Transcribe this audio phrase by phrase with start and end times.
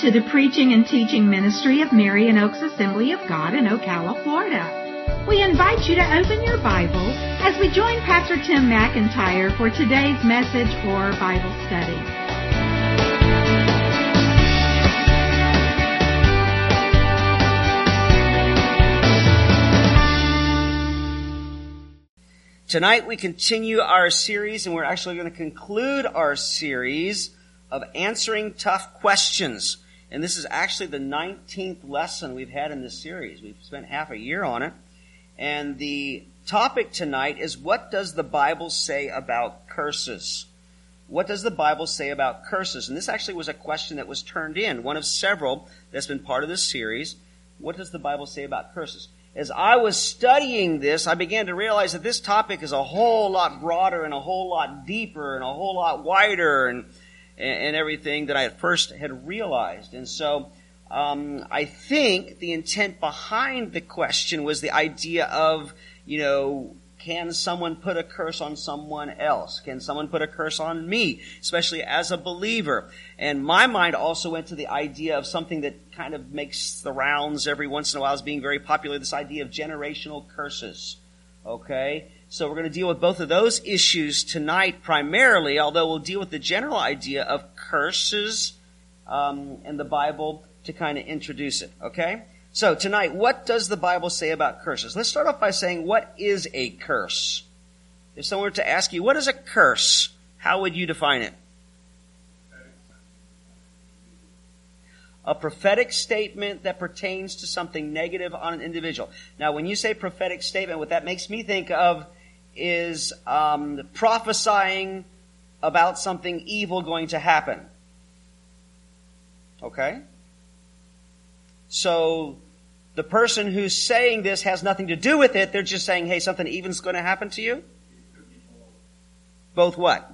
[0.00, 5.24] To the preaching and teaching ministry of Marion Oaks Assembly of God in Ocala, Florida.
[5.26, 10.22] We invite you to open your Bible as we join Pastor Tim McIntyre for today's
[10.22, 11.96] message or Bible study.
[22.68, 27.30] Tonight we continue our series and we're actually going to conclude our series
[27.70, 29.78] of answering tough questions.
[30.10, 33.42] And this is actually the 19th lesson we've had in this series.
[33.42, 34.72] We've spent half a year on it.
[35.38, 40.46] And the topic tonight is what does the Bible say about curses?
[41.08, 42.88] What does the Bible say about curses?
[42.88, 46.20] And this actually was a question that was turned in, one of several that's been
[46.20, 47.16] part of this series.
[47.58, 49.08] What does the Bible say about curses?
[49.36, 53.30] as I was studying this, I began to realize that this topic is a whole
[53.30, 56.86] lot broader and a whole lot deeper and a whole lot wider and,
[57.38, 59.94] and everything that I at first had realized.
[59.94, 60.50] And so,
[60.90, 67.32] um, I think the intent behind the question was the idea of, you know, can
[67.32, 69.60] someone put a curse on someone else?
[69.60, 72.90] Can someone put a curse on me, especially as a believer?
[73.18, 76.92] And my mind also went to the idea of something that kind of makes the
[76.92, 80.96] rounds every once in a while as being very popular, this idea of generational curses.
[81.44, 82.10] Okay?
[82.28, 86.18] So we're going to deal with both of those issues tonight primarily, although we'll deal
[86.18, 88.54] with the general idea of curses
[89.06, 91.72] um, in the Bible to kind of introduce it.
[91.80, 92.24] Okay?
[92.52, 94.96] So tonight, what does the Bible say about curses?
[94.96, 97.44] Let's start off by saying, what is a curse?
[98.16, 100.08] If someone were to ask you, what is a curse?
[100.38, 101.34] How would you define it?
[105.24, 109.10] A prophetic statement that pertains to something negative on an individual.
[109.38, 112.06] Now, when you say prophetic statement, what that makes me think of
[112.56, 115.04] is um, prophesying
[115.62, 117.60] about something evil going to happen.
[119.62, 120.00] Okay?
[121.68, 122.36] So
[122.94, 125.52] the person who's saying this has nothing to do with it.
[125.52, 127.62] They're just saying, hey, something evil's going to happen to you?
[129.54, 130.12] Both what?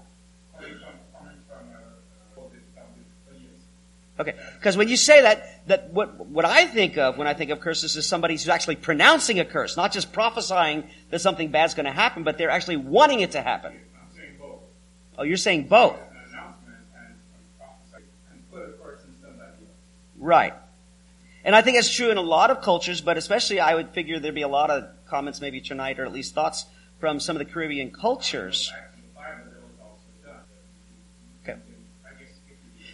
[4.21, 7.51] Okay, because when you say that, that what, what I think of when I think
[7.51, 11.75] of curses is somebody who's actually pronouncing a curse, not just prophesying that something bad's
[11.75, 13.73] going to happen, but they're actually wanting it to happen.
[15.19, 15.99] Oh, you're saying both.
[20.19, 20.55] Right.
[21.45, 24.21] And I think it's true in a lot of cultures, but especially I would figure
[24.21, 26.65] there'd be a lot of comments maybe tonight, or at least thoughts
[27.01, 28.73] from some of the Caribbean cultures.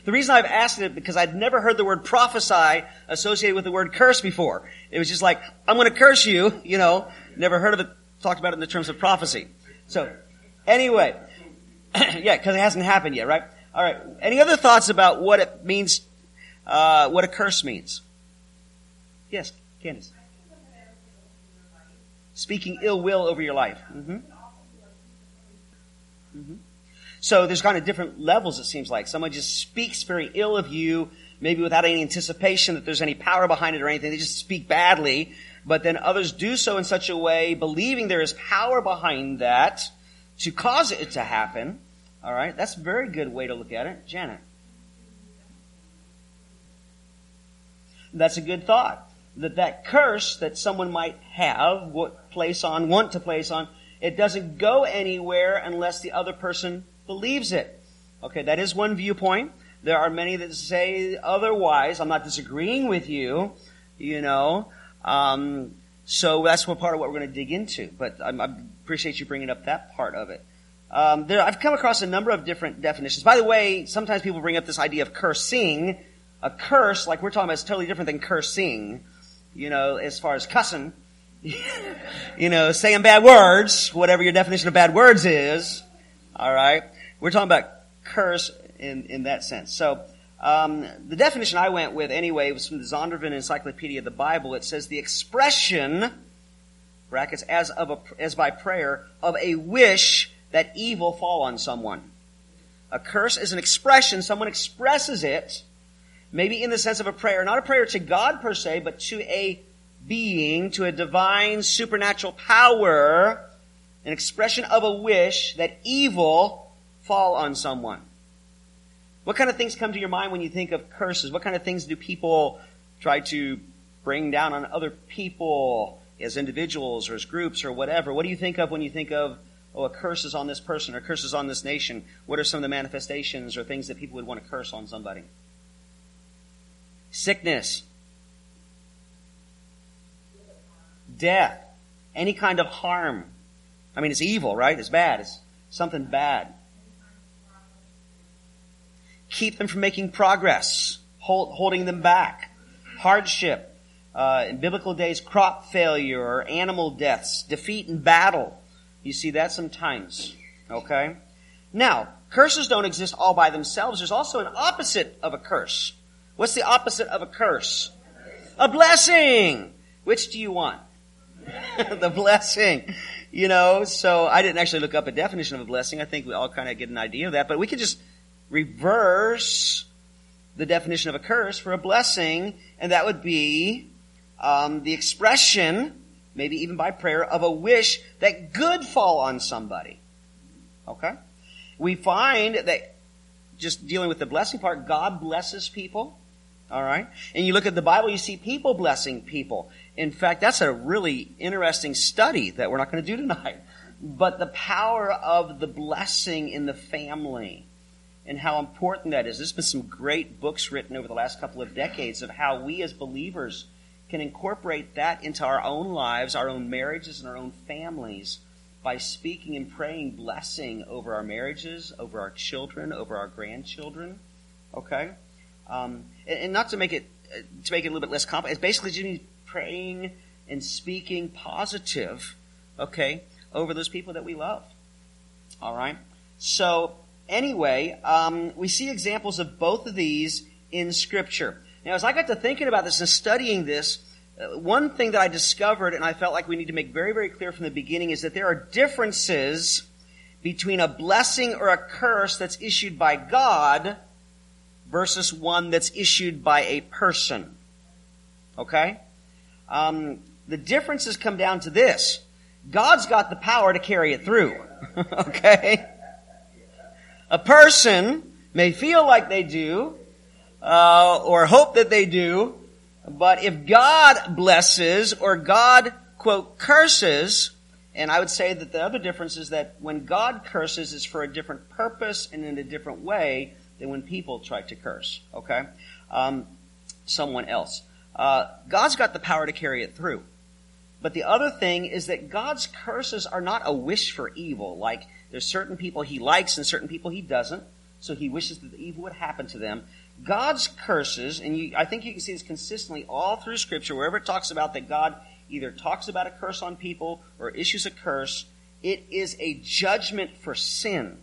[0.09, 3.71] The reason I've asked it because I'd never heard the word prophesy associated with the
[3.71, 4.67] word curse before.
[4.91, 7.91] It was just like, I'm going to curse you, you know, never heard of it
[8.23, 9.49] talked about it in the terms of prophecy.
[9.87, 10.11] So,
[10.67, 11.15] anyway,
[11.95, 13.43] yeah, because it hasn't happened yet, right?
[13.75, 13.99] All right.
[14.23, 16.01] Any other thoughts about what it means,
[16.67, 18.01] uh, what a curse means?
[19.29, 19.53] Yes,
[19.83, 20.15] Candace.
[22.33, 23.79] Speaking ill will over your life.
[23.95, 24.13] Mm-hmm.
[26.35, 26.55] Mm-hmm.
[27.21, 29.07] So there's kind of different levels, it seems like.
[29.09, 33.49] Someone just speaks very ill of you, maybe without any anticipation that there's any power
[33.49, 34.11] behind it or anything.
[34.11, 35.33] They just speak badly.
[35.67, 39.83] But then others do so in such a way, believing there is power behind that
[40.39, 41.81] to cause it to happen.
[42.23, 44.07] All right, that's a very good way to look at it.
[44.07, 44.41] Janet.
[48.15, 53.13] That's a good thought that that curse that someone might have, what place on, want
[53.13, 53.69] to place on,
[54.01, 57.83] it doesn't go anywhere unless the other person believes it.
[58.23, 59.51] Okay, that is one viewpoint.
[59.83, 61.99] There are many that say otherwise.
[61.99, 63.55] I'm not disagreeing with you,
[63.99, 64.71] you know.
[65.05, 65.75] Um,
[66.05, 67.91] so that's what part of what we're going to dig into.
[67.99, 68.49] But I, I
[68.85, 70.45] appreciate you bringing up that part of it.
[70.91, 73.25] Um, there, I've come across a number of different definitions.
[73.25, 75.99] By the way, sometimes people bring up this idea of cursing.
[76.41, 79.05] A curse, like we're talking about, is totally different than cursing
[79.59, 80.93] you know, as far as cussing,
[81.43, 85.83] you know, saying bad words, whatever your definition of bad words is,
[86.37, 86.85] all right?
[87.21, 87.71] We're talking about
[88.05, 89.73] curse in, in that sense.
[89.75, 90.03] So,
[90.41, 94.55] um, the definition I went with anyway was from the Zondervan Encyclopedia of the Bible.
[94.55, 96.13] It says the expression,
[97.11, 102.11] brackets, as of a, as by prayer, of a wish that evil fall on someone.
[102.93, 105.65] A curse is an expression, someone expresses it,
[106.31, 109.01] Maybe in the sense of a prayer, not a prayer to God per se, but
[109.01, 109.61] to a
[110.07, 113.45] being, to a divine supernatural power,
[114.05, 116.68] an expression of a wish that evil
[117.09, 118.03] fall on someone.
[119.25, 121.33] What kind of things come to your mind when you think of curses?
[121.33, 122.61] What kind of things do people
[123.01, 123.59] try to
[124.05, 128.15] bring down on other people as individuals or as groups or whatever?
[128.15, 129.39] What do you think of when you think of,
[129.75, 132.05] oh, a curse is on this person or curses on this nation?
[132.27, 134.87] What are some of the manifestations or things that people would want to curse on
[134.87, 135.25] somebody?
[137.11, 137.83] sickness,
[141.17, 141.61] death,
[142.15, 143.25] any kind of harm.
[143.97, 144.79] I mean, it's evil, right?
[144.79, 145.21] It's bad.
[145.21, 145.41] It's
[145.71, 146.55] something bad.
[149.31, 152.51] Keep them from making progress, hold, holding them back.
[152.99, 153.77] Hardship.
[154.15, 158.61] Uh, in biblical days, crop failure or animal deaths, defeat in battle.
[159.03, 160.35] You see that sometimes.
[160.71, 161.17] Okay?
[161.73, 164.01] Now, curses don't exist all by themselves.
[164.01, 165.93] There's also an opposite of a curse.
[166.37, 167.93] What's the opposite of a curse?
[168.59, 169.73] A blessing!
[170.05, 170.81] Which do you want?
[171.77, 172.95] the blessing.
[173.31, 176.01] You know, so I didn't actually look up a definition of a blessing.
[176.01, 178.01] I think we all kind of get an idea of that, but we could just
[178.51, 179.85] reverse
[180.57, 183.91] the definition of a curse for a blessing, and that would be
[184.41, 186.03] um, the expression,
[186.35, 190.01] maybe even by prayer, of a wish that good fall on somebody.
[190.87, 191.15] Okay?
[191.79, 192.97] We find that
[193.57, 196.19] just dealing with the blessing part, God blesses people.
[196.71, 197.09] All right?
[197.35, 199.71] And you look at the Bible, you see people blessing people.
[199.97, 203.57] In fact, that's a really interesting study that we're not going to do tonight.
[204.03, 207.68] But the power of the blessing in the family
[208.29, 209.39] and how important that is.
[209.39, 212.83] There's been some great books written over the last couple of decades of how we
[212.83, 213.65] as believers
[214.11, 218.41] can incorporate that into our own lives, our own marriages, and our own families
[218.83, 224.21] by speaking and praying blessing over our marriages, over our children, over our grandchildren.
[224.75, 225.11] Okay?
[225.67, 227.07] Um, and, and, not to make it
[227.65, 230.13] to make it a little bit less complicated, It's basically just praying
[230.49, 232.37] and speaking positive,
[232.79, 233.23] okay,
[233.55, 234.65] over those people that we love.
[235.61, 235.97] All right.
[236.39, 236.95] So
[237.29, 241.63] anyway, um, we see examples of both of these in Scripture.
[241.85, 243.99] Now, as I got to thinking about this and studying this,
[244.41, 247.13] uh, one thing that I discovered, and I felt like we need to make very,
[247.13, 249.83] very clear from the beginning, is that there are differences
[250.43, 253.97] between a blessing or a curse that's issued by God
[254.91, 257.57] versus one that's issued by a person.
[258.57, 259.01] Okay?
[259.69, 262.21] Um, the differences come down to this.
[262.71, 264.55] God's got the power to carry it through.
[265.13, 265.87] okay?
[267.31, 268.23] A person
[268.55, 269.95] may feel like they do,
[270.63, 272.55] uh, or hope that they do,
[273.07, 277.51] but if God blesses or God, quote, curses,
[277.95, 281.23] and I would say that the other difference is that when God curses, it's for
[281.23, 285.65] a different purpose and in a different way than when people try to curse, okay?
[286.11, 286.47] Um,
[287.07, 287.83] someone else.
[288.15, 290.23] Uh, God's got the power to carry it through.
[291.01, 294.79] But the other thing is that God's curses are not a wish for evil.
[294.79, 297.63] Like, there's certain people he likes and certain people he doesn't,
[298.01, 299.85] so he wishes that the evil would happen to them.
[300.25, 304.17] God's curses, and you, I think you can see this consistently all through Scripture, wherever
[304.17, 305.15] it talks about that God
[305.49, 308.47] either talks about a curse on people or issues a curse,
[308.83, 311.19] it is a judgment for sin.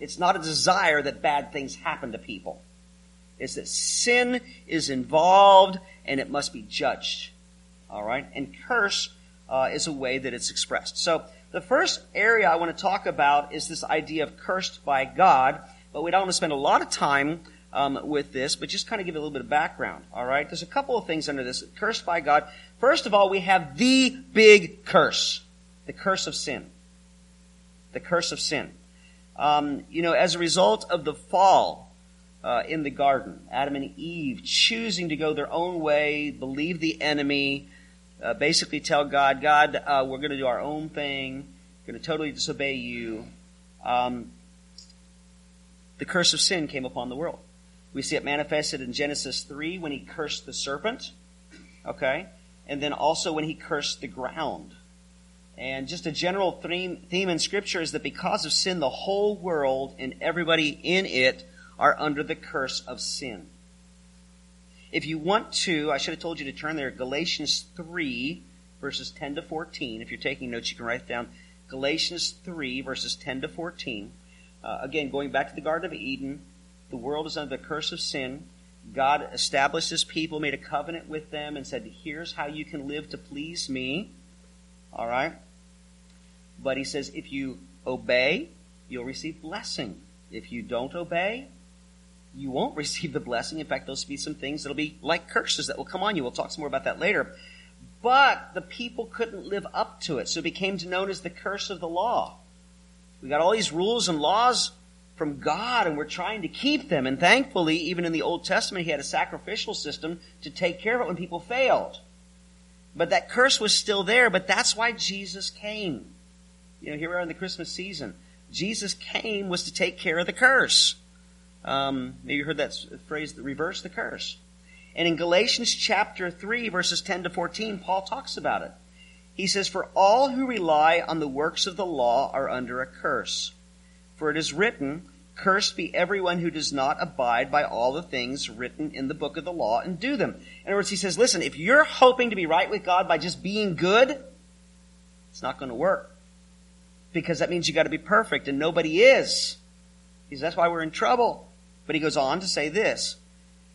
[0.00, 2.62] It's not a desire that bad things happen to people.
[3.38, 7.30] It's that sin is involved and it must be judged.
[7.90, 8.26] All right?
[8.34, 9.10] And curse
[9.48, 10.98] uh, is a way that it's expressed.
[10.98, 15.04] So the first area I want to talk about is this idea of cursed by
[15.04, 15.60] God,
[15.92, 17.40] but we don't want to spend a lot of time
[17.74, 20.04] um, with this, but just kind of give a little bit of background.
[20.12, 20.48] All right?
[20.48, 21.62] There's a couple of things under this.
[21.76, 22.44] Cursed by God.
[22.80, 25.42] First of all, we have the big curse.
[25.86, 26.70] The curse of sin.
[27.92, 28.72] The curse of sin.
[29.36, 31.94] Um, you know, as a result of the fall
[32.42, 37.00] uh, in the garden, Adam and Eve choosing to go their own way, believe the
[37.02, 37.68] enemy,
[38.22, 41.52] uh, basically tell God, God, uh, we're going to do our own thing,
[41.86, 43.26] going to totally disobey you.
[43.84, 44.32] Um,
[45.98, 47.40] the curse of sin came upon the world.
[47.92, 51.10] We see it manifested in Genesis 3 when he cursed the serpent,
[51.84, 52.26] okay?
[52.66, 54.72] And then also when he cursed the ground.
[55.58, 59.36] And just a general theme, theme in Scripture is that because of sin, the whole
[59.36, 61.46] world and everybody in it
[61.78, 63.48] are under the curse of sin.
[64.92, 68.42] If you want to, I should have told you to turn there, Galatians 3,
[68.80, 70.02] verses 10 to 14.
[70.02, 71.30] If you're taking notes, you can write down
[71.68, 74.12] Galatians 3, verses 10 to 14.
[74.62, 76.42] Uh, again, going back to the Garden of Eden,
[76.90, 78.44] the world is under the curse of sin.
[78.94, 82.86] God established his people, made a covenant with them, and said, Here's how you can
[82.86, 84.10] live to please me.
[84.92, 85.32] All right?
[86.62, 88.50] But he says, if you obey,
[88.88, 90.00] you'll receive blessing.
[90.30, 91.48] If you don't obey,
[92.34, 93.58] you won't receive the blessing.
[93.58, 96.22] In fact, there'll be some things that'll be like curses that will come on you.
[96.22, 97.34] We'll talk some more about that later.
[98.02, 101.70] But the people couldn't live up to it, so it became known as the curse
[101.70, 102.38] of the law.
[103.22, 104.72] We got all these rules and laws
[105.14, 107.06] from God, and we're trying to keep them.
[107.06, 110.96] And thankfully, even in the Old Testament, He had a sacrificial system to take care
[110.96, 112.00] of it when people failed.
[112.96, 116.06] But that curse was still there, but that's why Jesus came.
[116.80, 118.14] You know, here we are in the Christmas season.
[118.50, 120.96] Jesus came was to take care of the curse.
[121.64, 122.74] Um, maybe you heard that
[123.06, 124.38] phrase, reverse the curse.
[124.94, 128.72] And in Galatians chapter 3 verses 10 to 14, Paul talks about it.
[129.34, 132.86] He says, For all who rely on the works of the law are under a
[132.86, 133.52] curse.
[134.16, 138.50] For it is written, Cursed be everyone who does not abide by all the things
[138.50, 140.34] written in the book of the law and do them.
[140.34, 143.16] In other words, he says, listen, if you're hoping to be right with God by
[143.16, 144.22] just being good,
[145.30, 146.14] it's not going to work.
[147.14, 149.56] Because that means you got to be perfect and nobody is.
[150.28, 151.48] He says, that's why we're in trouble.
[151.86, 153.16] But he goes on to say this.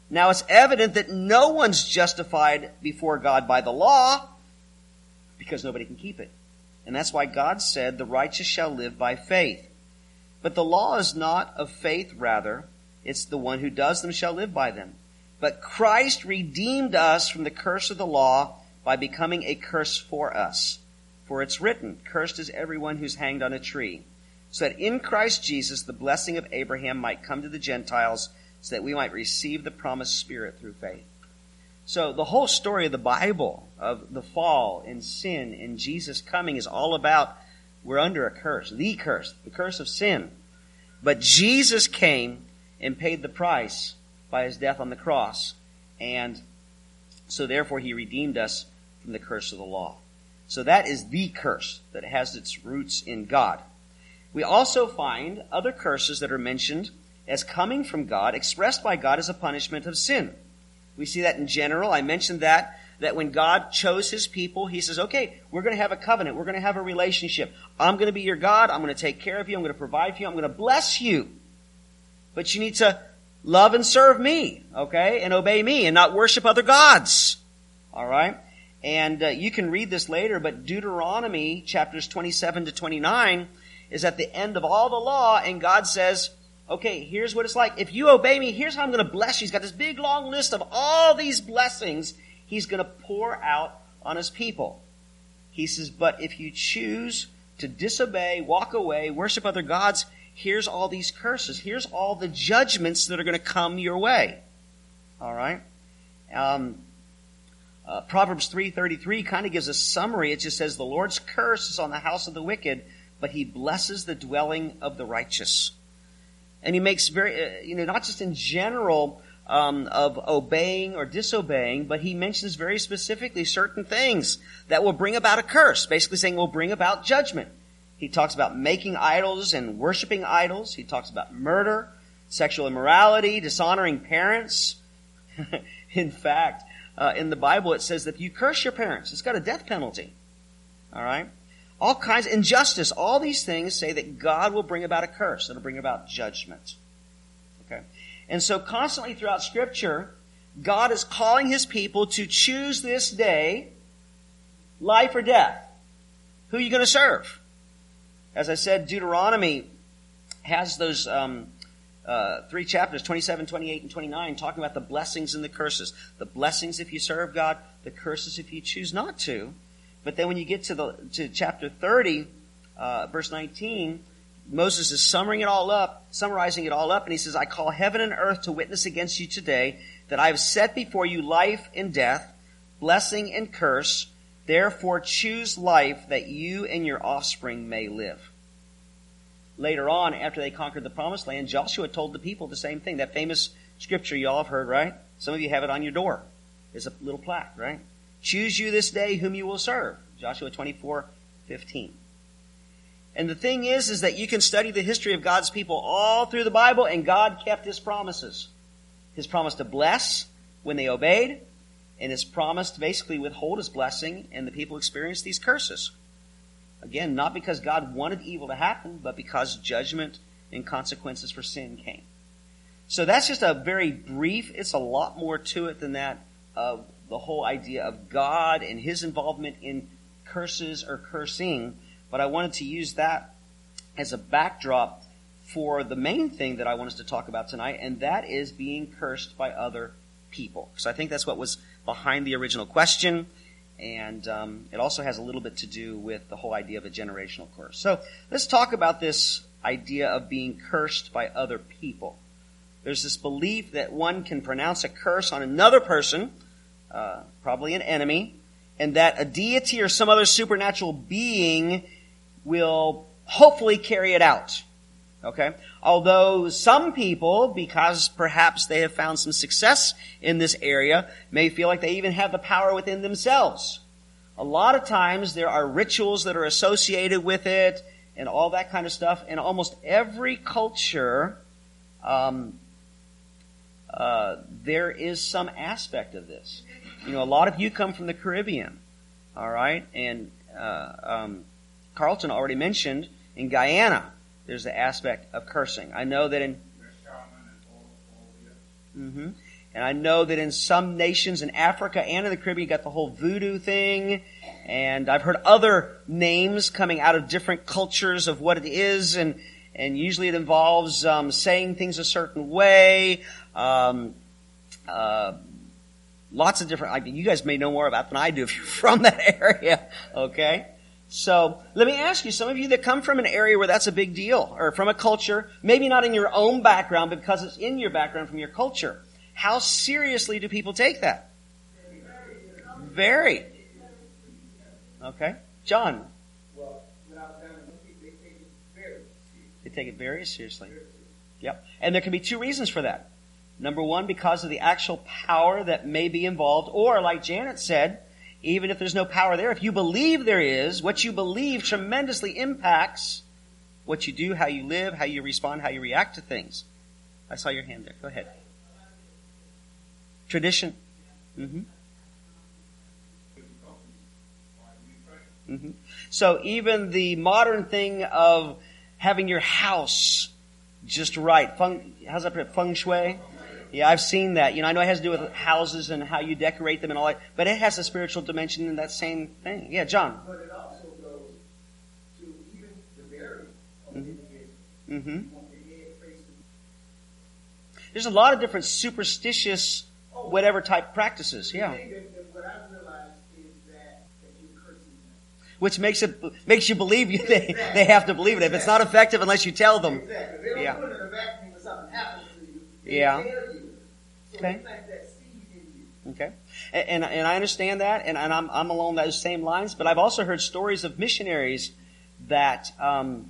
[0.10, 4.28] Now it's evident that no one's justified before God by the law
[5.38, 6.32] because nobody can keep it.
[6.86, 9.70] And that's why God said the righteous shall live by faith.
[10.42, 12.66] But the law is not of faith, rather,
[13.04, 14.96] it's the one who does them shall live by them.
[15.40, 20.36] But Christ redeemed us from the curse of the law by becoming a curse for
[20.36, 20.80] us.
[21.26, 24.04] For it's written, Cursed is everyone who's hanged on a tree.
[24.52, 28.30] So that in Christ Jesus the blessing of Abraham might come to the Gentiles,
[28.62, 31.06] so that we might receive the promised Spirit through faith.
[31.86, 36.58] So the whole story of the Bible, of the fall and sin and Jesus coming,
[36.58, 37.38] is all about
[37.84, 40.32] we're under a curse, the curse, the curse of sin.
[41.02, 42.46] But Jesus came
[42.82, 43.96] and paid the price
[44.30, 45.54] by his death on the cross.
[46.00, 46.42] And
[47.28, 48.66] so therefore he redeemed us
[49.02, 49.98] from the curse of the law.
[50.48, 53.62] So that is the curse that has its roots in God.
[54.38, 56.92] We also find other curses that are mentioned
[57.28, 60.32] as coming from God, expressed by God as a punishment of sin.
[60.96, 61.92] We see that in general.
[61.92, 65.82] I mentioned that that when God chose his people, he says, okay, we're going to
[65.82, 66.36] have a covenant.
[66.36, 67.52] We're going to have a relationship.
[67.80, 68.70] I'm going to be your God.
[68.70, 69.56] I'm going to take care of you.
[69.56, 70.28] I'm going to provide for you.
[70.28, 71.30] I'm going to bless you.
[72.36, 73.00] But you need to
[73.44, 77.38] love and serve me, okay, and obey me and not worship other gods.
[77.92, 78.38] All right?
[78.84, 83.48] And uh, you can read this later, but Deuteronomy chapters 27 to 29
[83.90, 86.30] is at the end of all the law, and God says,
[86.70, 87.74] okay, here's what it's like.
[87.78, 89.46] If you obey me, here's how I'm going to bless you.
[89.46, 92.14] He's got this big long list of all these blessings
[92.46, 94.82] he's going to pour out on his people.
[95.52, 97.28] He says, but if you choose
[97.60, 101.60] to disobey, walk away, worship other gods, here's all these curses.
[101.60, 104.40] Here's all the judgments that are going to come your way.
[105.20, 105.62] All right?
[106.34, 106.80] Um,
[107.88, 110.32] uh, Proverbs 3.33 kind of gives a summary.
[110.32, 112.84] It just says, the Lord's curse is on the house of the wicked,
[113.20, 115.72] but he blesses the dwelling of the righteous.
[116.64, 121.06] And he makes very, uh, you know, not just in general, um, of obeying or
[121.06, 126.18] disobeying, but he mentions very specifically certain things that will bring about a curse, basically
[126.18, 127.50] saying will bring about judgment.
[127.96, 130.76] He talks about making idols and worshiping idols.
[130.76, 131.90] He talks about murder,
[132.28, 134.76] sexual immorality, dishonoring parents.
[135.94, 136.64] in fact,
[136.98, 139.40] uh, in the Bible it says that if you curse your parents, it's got a
[139.40, 140.14] death penalty.
[140.94, 141.30] All right?
[141.80, 145.50] All kinds of injustice, all these things say that God will bring about a curse.
[145.50, 146.76] It'll bring about judgment.
[147.66, 147.82] Okay?
[148.28, 150.16] And so constantly throughout scripture,
[150.62, 153.70] God is calling his people to choose this day
[154.80, 155.64] life or death.
[156.50, 157.40] Who are you going to serve?
[158.34, 159.66] As I said, Deuteronomy
[160.44, 161.48] has those um,
[162.06, 165.94] uh, three chapters 27, 28, and 29 talking about the blessings and the curses.
[166.18, 169.54] The blessings if you serve God, the curses if you choose not to.
[170.08, 172.28] But then when you get to the to chapter 30,
[172.78, 174.02] uh, verse 19,
[174.50, 177.72] Moses is summarizing it all up, summarizing it all up, and he says, I call
[177.72, 181.68] heaven and earth to witness against you today that I have set before you life
[181.76, 182.34] and death,
[182.80, 184.08] blessing and curse.
[184.46, 188.32] Therefore choose life that you and your offspring may live.
[189.58, 192.96] Later on, after they conquered the promised land, Joshua told the people the same thing.
[192.96, 194.94] That famous scripture you all have heard, right?
[195.18, 196.22] Some of you have it on your door.
[196.74, 197.82] It's a little plaque, right?
[198.22, 199.98] Choose you this day whom you will serve.
[200.20, 201.06] Joshua 24,
[201.48, 201.94] 15.
[203.16, 206.28] And the thing is, is that you can study the history of God's people all
[206.28, 208.50] through the Bible, and God kept His promises.
[209.14, 210.28] His promise to bless
[210.62, 211.42] when they obeyed,
[212.00, 215.92] and His promise to basically withhold His blessing, and the people experienced these curses.
[216.84, 220.20] Again, not because God wanted evil to happen, but because judgment
[220.52, 222.04] and consequences for sin came.
[222.88, 226.86] So that's just a very brief, it's a lot more to it than that of
[227.10, 229.90] the whole idea of God and His involvement in
[230.26, 231.78] curses or cursing
[232.10, 233.36] but I wanted to use that
[233.98, 235.04] as a backdrop
[235.44, 238.52] for the main thing that I want us to talk about tonight, and that is
[238.52, 239.92] being cursed by other
[240.30, 240.70] people.
[240.72, 243.28] Because I think that's what was behind the original question,
[243.80, 246.86] and um, it also has a little bit to do with the whole idea of
[246.86, 247.78] a generational curse.
[247.78, 248.00] So
[248.30, 252.18] let's talk about this idea of being cursed by other people.
[252.84, 256.32] There's this belief that one can pronounce a curse on another person,
[256.92, 258.36] uh, probably an enemy,
[258.80, 261.84] and that a deity or some other supernatural being
[262.46, 264.64] will hopefully carry it out.
[265.24, 265.56] Okay?
[265.84, 271.68] Although some people, because perhaps they have found some success in this area, may feel
[271.68, 273.80] like they even have the power within themselves.
[274.38, 277.84] A lot of times there are rituals that are associated with it
[278.16, 279.24] and all that kind of stuff.
[279.28, 281.38] And almost every culture,
[282.04, 282.60] um,
[283.94, 286.64] uh, there is some aspect of this.
[287.06, 288.80] You know, a lot of you come from the Caribbean,
[289.36, 289.86] all right?
[289.94, 291.46] And uh, um,
[291.96, 294.12] Carlton already mentioned in Guyana,
[294.46, 295.92] there's the aspect of cursing.
[295.94, 296.62] I know that in.
[298.98, 299.30] Mm-hmm.
[299.76, 302.82] And I know that in some nations in Africa and in the Caribbean, you got
[302.82, 304.24] the whole voodoo thing.
[304.66, 309.18] And I've heard other names coming out of different cultures of what it is.
[309.18, 309.40] And,
[309.76, 313.22] and usually it involves um, saying things a certain way.
[313.58, 314.14] Um,
[314.88, 315.34] uh,
[316.32, 318.66] lots of different, I you guys may know more about than I do if you're
[318.84, 319.88] from that area.
[320.16, 320.68] Okay?
[321.10, 323.88] So let me ask you, some of you that come from an area where that's
[323.88, 327.44] a big deal, or from a culture, maybe not in your own background, but because
[327.44, 329.02] it's in your background from your culture.
[329.34, 331.32] How seriously do people take that?
[332.80, 333.46] Very.
[335.02, 335.36] Okay.
[335.64, 336.06] John.
[339.64, 340.70] They take it very seriously.
[341.40, 341.66] Yep.
[341.80, 343.12] And there can be two reasons for that.
[343.60, 348.00] Number one, because of the actual power that may be involved, or like Janet said,
[348.44, 352.38] even if there's no power there, if you believe there is, what you believe tremendously
[352.38, 353.24] impacts
[353.86, 356.66] what you do, how you live, how you respond, how you react to things.
[357.32, 357.96] I saw your hand there.
[358.02, 358.28] Go ahead.
[360.30, 360.76] Tradition.
[361.40, 361.62] Mm-hmm.
[365.50, 365.72] Mm-hmm.
[366.10, 368.58] So even the modern thing of
[368.98, 370.30] having your house
[370.86, 373.20] just right, feng, how's that Feng shui.
[373.78, 374.56] Yeah, I've seen that.
[374.56, 376.90] You know, I know it has to do with houses and how you decorate them
[376.90, 379.72] and all that, but it has a spiritual dimension in that same thing.
[379.72, 380.20] Yeah, John.
[380.26, 381.30] But it also goes
[382.18, 383.46] to even the burial
[383.88, 384.96] of mm-hmm.
[384.96, 385.38] mm-hmm.
[387.94, 391.54] There's a lot of different superstitious whatever type practices.
[391.54, 391.78] Yeah.
[395.60, 398.44] Which makes it makes you believe you, they they have to believe it.
[398.44, 400.02] If it's not effective unless you tell them.
[400.58, 400.78] Yeah.
[402.84, 403.24] Yeah.
[404.38, 404.62] Okay.
[406.10, 406.32] Okay.
[406.72, 409.98] And, and I understand that, and, and I'm, I'm along those same lines, but I've
[409.98, 411.72] also heard stories of missionaries
[412.28, 413.30] that um,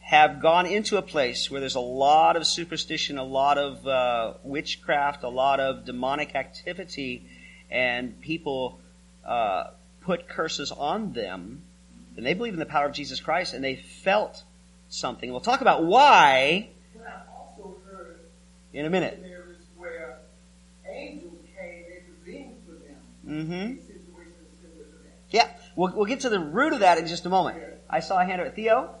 [0.00, 4.34] have gone into a place where there's a lot of superstition, a lot of uh,
[4.42, 7.24] witchcraft, a lot of demonic activity,
[7.70, 8.80] and people
[9.24, 9.68] uh,
[10.00, 11.62] put curses on them,
[12.16, 14.42] and they believe in the power of Jesus Christ, and they felt
[14.88, 15.30] something.
[15.30, 16.70] We'll talk about why
[18.72, 19.39] in a minute.
[23.26, 23.74] Mm-hmm.
[25.30, 27.62] Yeah, we'll, we'll get to the root of that in just a moment.
[27.88, 28.54] I saw a hand up.
[28.54, 28.94] Theo?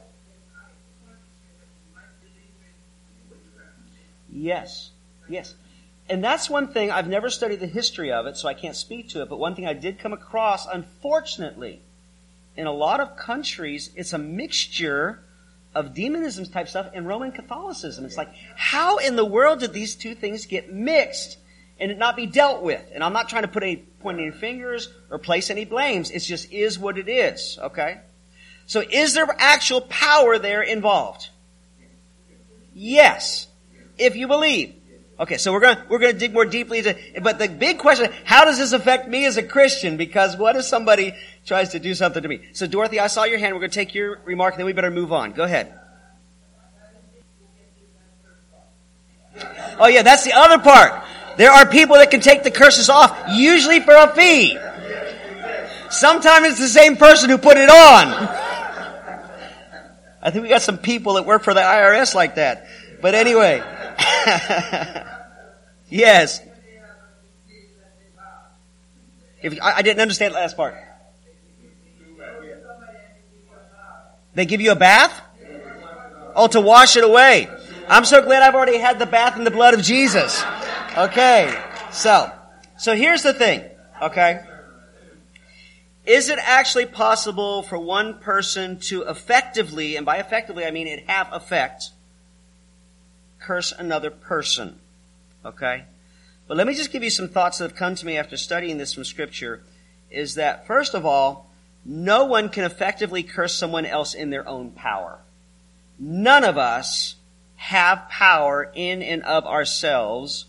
[4.32, 4.90] Yes.
[5.28, 5.54] Yes.
[6.08, 9.10] And that's one thing, I've never studied the history of it, so I can't speak
[9.10, 11.80] to it, but one thing I did come across, unfortunately,
[12.56, 15.20] in a lot of countries, it's a mixture
[15.72, 18.04] of demonism type stuff and Roman Catholicism.
[18.04, 21.38] It's like, how in the world did these two things get mixed
[21.80, 22.84] and it not be dealt with?
[22.94, 26.10] And I'm not trying to put any, point any fingers or place any blames.
[26.10, 28.00] It just is what it is, okay?
[28.66, 31.28] So is there actual power there involved?
[32.72, 33.48] Yes
[34.00, 34.74] if you believe.
[35.18, 38.46] Okay, so we're gonna, we're gonna dig more deeply into, but the big question, how
[38.46, 39.98] does this affect me as a Christian?
[39.98, 41.12] Because what if somebody
[41.44, 42.40] tries to do something to me?
[42.54, 44.90] So Dorothy, I saw your hand, we're gonna take your remark, and then we better
[44.90, 45.32] move on.
[45.32, 45.74] Go ahead.
[49.78, 51.04] Oh yeah, that's the other part.
[51.40, 54.58] There are people that can take the curses off, usually for a fee.
[55.88, 58.08] Sometimes it's the same person who put it on.
[60.20, 62.66] I think we got some people that work for the IRS like that.
[63.00, 63.56] But anyway.
[65.88, 66.42] yes.
[69.42, 70.74] If, I, I didn't understand the last part.
[74.34, 75.18] They give you a bath?
[76.36, 77.48] Oh, to wash it away.
[77.88, 80.44] I'm so glad I've already had the bath in the blood of Jesus.
[80.96, 81.56] Okay.
[81.92, 82.32] So,
[82.76, 83.64] so here's the thing.
[84.02, 84.40] Okay.
[86.06, 91.08] Is it actually possible for one person to effectively, and by effectively I mean it
[91.08, 91.90] have effect,
[93.38, 94.80] curse another person.
[95.44, 95.84] Okay?
[96.48, 98.78] But let me just give you some thoughts that have come to me after studying
[98.78, 99.62] this from Scripture.
[100.10, 101.50] Is that, first of all,
[101.84, 105.20] no one can effectively curse someone else in their own power.
[105.98, 107.14] None of us
[107.56, 110.46] have power in and of ourselves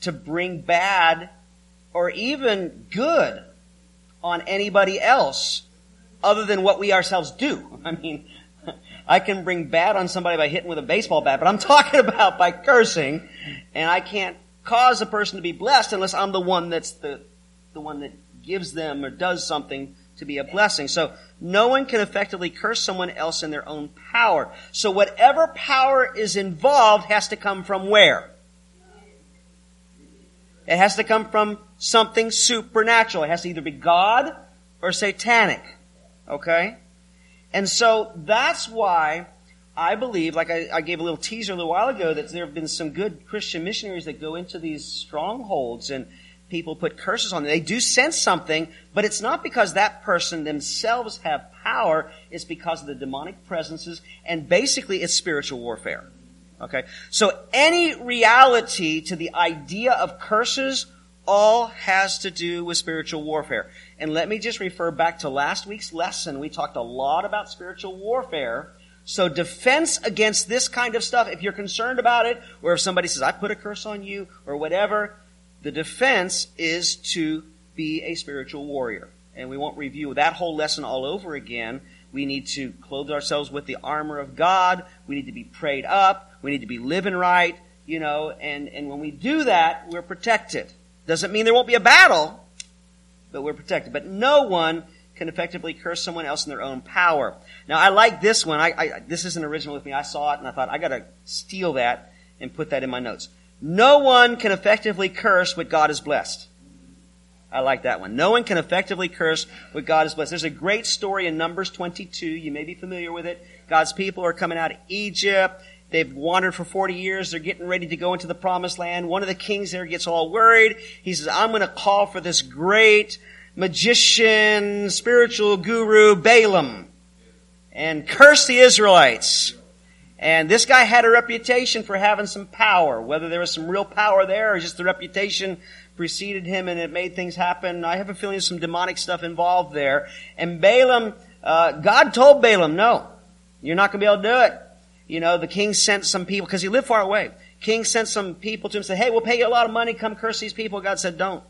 [0.00, 1.30] to bring bad
[1.92, 3.44] or even good
[4.22, 5.62] on anybody else
[6.22, 7.80] other than what we ourselves do.
[7.84, 8.28] I mean,
[9.06, 12.00] I can bring bad on somebody by hitting with a baseball bat, but I'm talking
[12.00, 13.28] about by cursing,
[13.74, 17.20] and I can't cause a person to be blessed unless I'm the one that's the,
[17.72, 20.86] the one that gives them or does something to be a blessing.
[20.86, 24.52] So no one can effectively curse someone else in their own power.
[24.70, 28.29] So whatever power is involved has to come from where?
[30.70, 33.24] It has to come from something supernatural.
[33.24, 34.36] It has to either be God
[34.80, 35.62] or satanic.
[36.28, 36.76] Okay?
[37.52, 39.26] And so that's why
[39.76, 42.44] I believe, like I, I, gave a little teaser a little while ago, that there
[42.44, 46.06] have been some good Christian missionaries that go into these strongholds and
[46.50, 47.50] people put curses on them.
[47.50, 52.12] They do sense something, but it's not because that person themselves have power.
[52.30, 56.04] It's because of the demonic presences, and basically it's spiritual warfare.
[56.60, 56.84] Okay?
[57.10, 60.86] So any reality to the idea of curses
[61.26, 63.70] all has to do with spiritual warfare.
[63.98, 66.40] And let me just refer back to last week's lesson.
[66.40, 68.72] We talked a lot about spiritual warfare.
[69.04, 73.08] So defense against this kind of stuff, if you're concerned about it, or if somebody
[73.08, 75.16] says, I put a curse on you, or whatever,
[75.62, 77.44] the defense is to
[77.74, 79.08] be a spiritual warrior.
[79.34, 81.80] And we won't review that whole lesson all over again.
[82.12, 84.84] We need to clothe ourselves with the armor of God.
[85.06, 86.32] We need to be prayed up.
[86.42, 90.02] We need to be living right, you know, and, and when we do that, we're
[90.02, 90.72] protected.
[91.06, 92.44] Doesn't mean there won't be a battle,
[93.32, 93.92] but we're protected.
[93.92, 97.36] But no one can effectively curse someone else in their own power.
[97.68, 98.58] Now, I like this one.
[98.58, 99.92] I, I, this isn't original with me.
[99.92, 103.00] I saw it and I thought, I gotta steal that and put that in my
[103.00, 103.28] notes.
[103.60, 106.48] No one can effectively curse what God has blessed.
[107.52, 108.14] I like that one.
[108.14, 110.30] No one can effectively curse what God has blessed.
[110.30, 112.26] There's a great story in Numbers 22.
[112.26, 113.44] You may be familiar with it.
[113.68, 115.62] God's people are coming out of Egypt.
[115.90, 117.32] They've wandered for 40 years.
[117.32, 119.08] They're getting ready to go into the promised land.
[119.08, 120.76] One of the kings there gets all worried.
[121.02, 123.18] He says, I'm going to call for this great
[123.56, 126.86] magician, spiritual guru, Balaam,
[127.72, 129.54] and curse the Israelites.
[130.20, 133.00] And this guy had a reputation for having some power.
[133.00, 135.56] Whether there was some real power there or just the reputation
[136.00, 137.84] preceded him and it made things happen.
[137.84, 140.08] I have a feeling some demonic stuff involved there.
[140.38, 141.12] And Balaam,
[141.44, 143.06] uh, God told Balaam, no,
[143.60, 144.62] you're not going to be able to do it.
[145.06, 147.32] You know, the king sent some people, because he lived far away.
[147.60, 149.72] King sent some people to him and said, hey, we'll pay you a lot of
[149.72, 150.80] money, come curse these people.
[150.80, 151.44] God said, don't.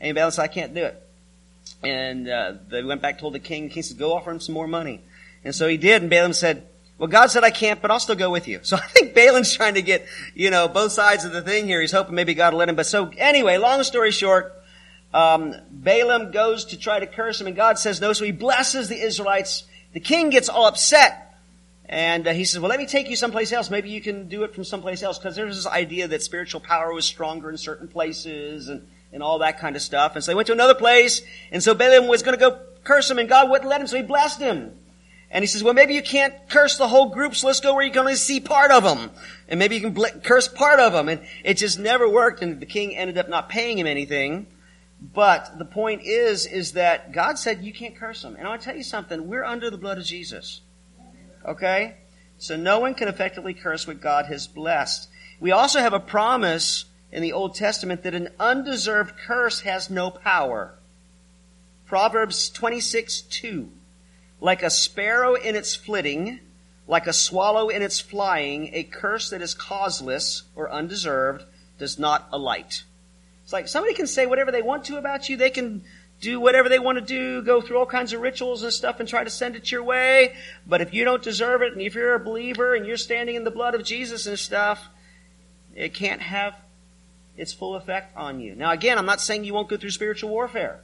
[0.00, 1.00] And Balaam said, I can't do it.
[1.84, 3.68] And uh, they went back, told the king.
[3.68, 5.00] The king said, go offer him some more money.
[5.44, 6.66] And so he did, and Balaam said,
[6.98, 8.60] well, God said I can't, but I'll still go with you.
[8.62, 11.80] So I think Balaam's trying to get, you know, both sides of the thing here.
[11.80, 12.76] He's hoping maybe God will let him.
[12.76, 14.54] But so anyway, long story short,
[15.12, 18.12] um, Balaam goes to try to curse him, and God says no.
[18.12, 19.64] So he blesses the Israelites.
[19.92, 21.26] The king gets all upset
[21.88, 23.70] and uh, he says, well, let me take you someplace else.
[23.70, 25.18] Maybe you can do it from someplace else.
[25.18, 29.38] Because there's this idea that spiritual power was stronger in certain places and, and all
[29.38, 30.16] that kind of stuff.
[30.16, 31.22] And so they went to another place.
[31.52, 33.86] And so Balaam was going to go curse him and God wouldn't let him.
[33.86, 34.72] So he blessed him.
[35.30, 37.34] And he says, well, maybe you can't curse the whole group.
[37.34, 39.10] So let's go where you can only see part of them.
[39.48, 41.08] And maybe you can bl- curse part of them.
[41.08, 42.42] And it just never worked.
[42.42, 44.46] And the king ended up not paying him anything.
[45.00, 48.36] But the point is, is that God said you can't curse them.
[48.36, 49.26] And I'll tell you something.
[49.26, 50.60] We're under the blood of Jesus.
[51.44, 51.96] Okay?
[52.38, 55.08] So no one can effectively curse what God has blessed.
[55.40, 60.10] We also have a promise in the Old Testament that an undeserved curse has no
[60.10, 60.78] power.
[61.86, 63.70] Proverbs 26, 2.
[64.40, 66.40] Like a sparrow in its flitting,
[66.86, 71.44] like a swallow in its flying, a curse that is causeless or undeserved
[71.78, 72.84] does not alight.
[73.42, 75.36] It's like somebody can say whatever they want to about you.
[75.36, 75.84] They can
[76.20, 79.08] do whatever they want to do, go through all kinds of rituals and stuff and
[79.08, 80.34] try to send it your way.
[80.66, 83.44] But if you don't deserve it and if you're a believer and you're standing in
[83.44, 84.88] the blood of Jesus and stuff,
[85.74, 86.56] it can't have
[87.36, 88.54] its full effect on you.
[88.54, 90.80] Now again, I'm not saying you won't go through spiritual warfare.